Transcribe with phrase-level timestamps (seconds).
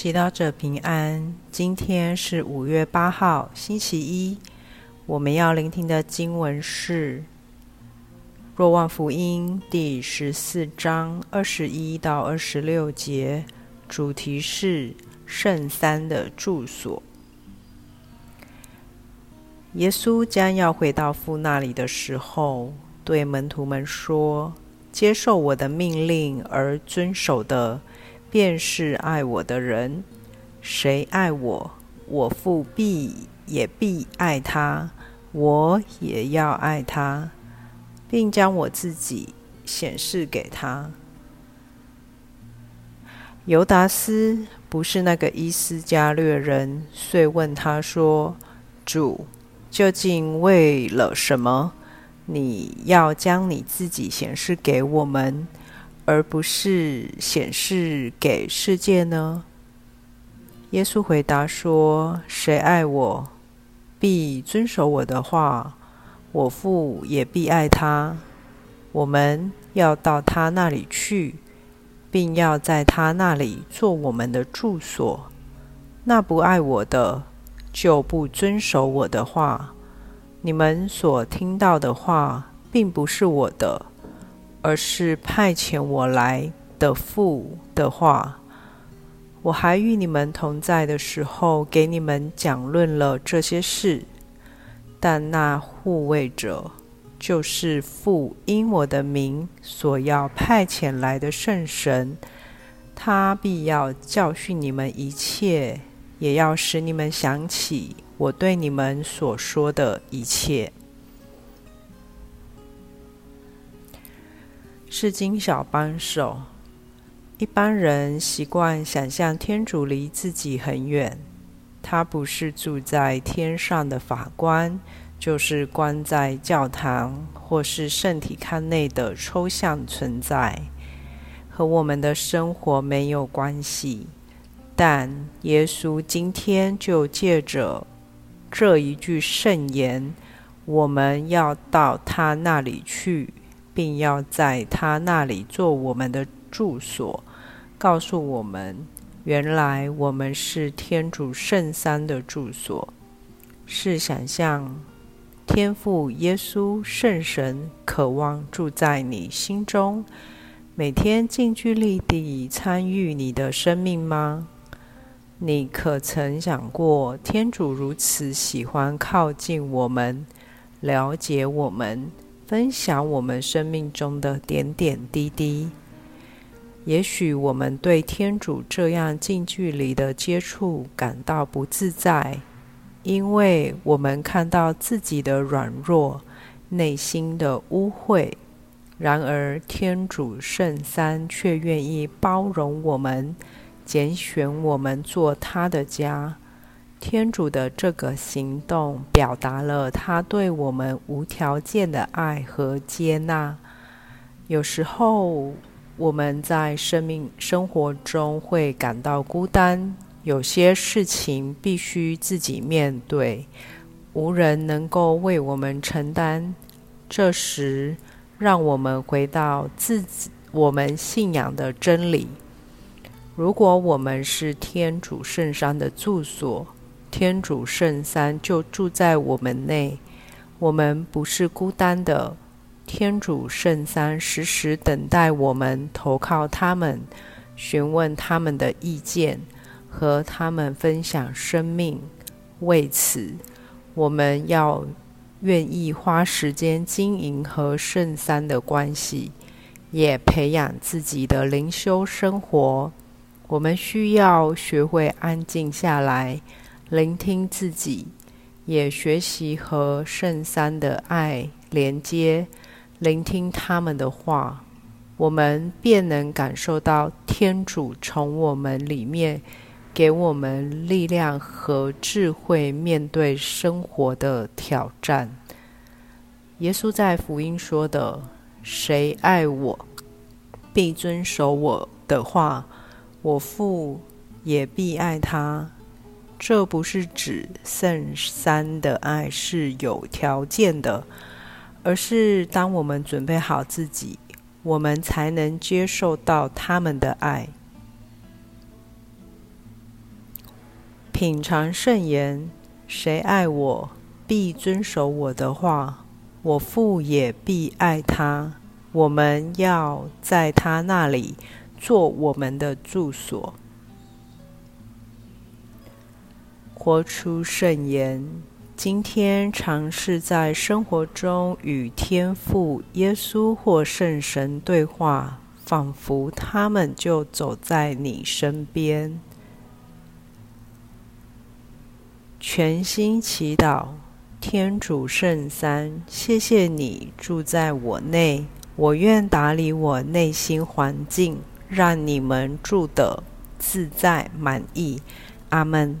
[0.00, 4.38] 祈祷者平安，今天是五月八号，星期一。
[5.04, 7.18] 我们要聆听的经文是
[8.56, 13.44] 《若望福音》第十四章二十一到二十六节，
[13.90, 14.94] 主题是
[15.26, 17.02] 圣三的住所。
[19.74, 22.72] 耶稣将要回到父那里的时候，
[23.04, 24.54] 对门徒们说
[24.90, 27.78] ：“接受我的命令而遵守的。”
[28.30, 30.04] 便是爱我的人，
[30.60, 31.70] 谁爱我，
[32.06, 34.90] 我父必也必爱他，
[35.32, 37.30] 我也要爱他，
[38.08, 40.90] 并将我自己显示给他。
[43.46, 48.36] 犹达斯不是那个伊斯加略人，遂问他说
[48.86, 49.26] ：“主，
[49.70, 51.72] 究竟为了什么，
[52.26, 55.48] 你要将你自己显示给我们？”
[56.10, 59.44] 而不是显示给世界呢？
[60.70, 63.28] 耶稣回答说：“谁爱我，
[64.00, 65.76] 必遵守我的话，
[66.32, 68.16] 我父也必爱他。
[68.90, 71.36] 我们要到他那里去，
[72.10, 75.30] 并要在他那里做我们的住所。
[76.02, 77.22] 那不爱我的，
[77.72, 79.74] 就不遵守我的话。
[80.40, 83.86] 你们所听到的话，并不是我的。”
[84.62, 88.38] 而是派遣我来的父的话。
[89.42, 94.02] 我还与你们同在的时候，给你们讲论了这些事。
[95.00, 96.70] 但那护卫者，
[97.18, 102.18] 就是父因我的名所要派遣来的圣神，
[102.94, 105.80] 他必要教训你们一切，
[106.18, 110.70] 也要使你们想起我对你们所说的一切。
[114.92, 116.42] 是经小帮手，
[117.38, 121.16] 一般人习惯想象天主离自己很远，
[121.80, 124.80] 他不是住在天上的法官，
[125.16, 130.60] 就是关在教堂或是圣体龛内的抽象存在，
[131.48, 134.08] 和我们的生活没有关系。
[134.74, 137.86] 但耶稣今天就借着
[138.50, 140.12] 这一句圣言，
[140.64, 143.32] 我们要到他那里去。
[143.72, 147.22] 并要在他那里做我们的住所，
[147.78, 148.86] 告诉我们，
[149.24, 152.92] 原来我们是天主圣三的住所，
[153.66, 154.80] 是想象
[155.46, 160.04] 天父耶稣圣神渴望住在你心中，
[160.74, 164.48] 每天近距离地参与你的生命吗？
[165.38, 170.26] 你可曾想过，天主如此喜欢靠近我们，
[170.80, 172.10] 了解我们？
[172.50, 175.70] 分享我们生命中的点点滴滴。
[176.84, 182.40] 也许我们对天主这样近距离的接触感到不自在，
[183.04, 186.20] 因为我们看到自己的软弱、
[186.70, 188.32] 内心的污秽。
[188.98, 193.36] 然而，天主圣三却愿意包容我们，
[193.84, 196.36] 拣选我们做他的家。
[197.00, 203.56] 天主的这个行动表达了他对我们无条件的爱和接纳。
[204.48, 205.54] 有时候
[205.96, 213.46] 我们在生命生活中会感到孤单，有些事情必须自己面对，
[214.12, 216.54] 无人能够为我们承担。
[217.08, 217.96] 这时，
[218.38, 222.28] 让我们回到自己我们信仰的真理。
[223.36, 226.66] 如果我们是天主圣山的住所，
[227.10, 229.98] 天主圣三就住在我们内，
[230.58, 232.36] 我们不是孤单的。
[232.86, 237.00] 天主圣三时时等待我们投靠他们，
[237.54, 239.40] 询问他们的意见，
[239.88, 242.00] 和他们分享生命。
[242.60, 243.34] 为此，
[243.94, 244.84] 我们要
[245.40, 249.30] 愿意花时间经营和圣三的关系，
[249.90, 252.92] 也培养自己的灵修生活。
[253.46, 256.40] 我们需要学会安静下来。
[256.90, 258.08] 聆听自己，
[258.66, 262.48] 也学习和圣三的爱连接，
[262.98, 264.64] 聆听他们的话，
[265.16, 269.40] 我们便能感受到天主从我们里面
[269.94, 275.36] 给我们力量和智慧，面对生活的挑战。
[276.58, 278.20] 耶稣在福音说的
[278.64, 279.86] ：“谁爱我，
[280.74, 282.66] 必遵守我的话，
[283.22, 284.00] 我父
[284.42, 285.70] 也必爱他。”
[286.40, 291.06] 这不是指圣三的爱是有条件的，
[291.82, 294.18] 而是当我们准备好自己，
[294.62, 297.50] 我们才能接受到他们的爱。
[301.12, 302.50] 品尝圣言。
[302.88, 303.90] 谁爱我，
[304.26, 306.04] 必遵守我的话，
[306.42, 308.54] 我父也必爱他。
[308.90, 311.36] 我们要在他那里
[311.78, 313.54] 做我们的住所。
[316.82, 318.24] 活出圣言。
[318.74, 329.20] 今天尝试在生活中与天父、耶稣或圣神对话，仿佛他们就走在你身边。
[332.40, 333.88] 全心祈祷，
[334.40, 343.22] 天主圣三，谢谢你住在我内，我愿打理我内心环境，让你们住得
[343.58, 345.02] 自在满意。
[345.50, 346.00] 阿门。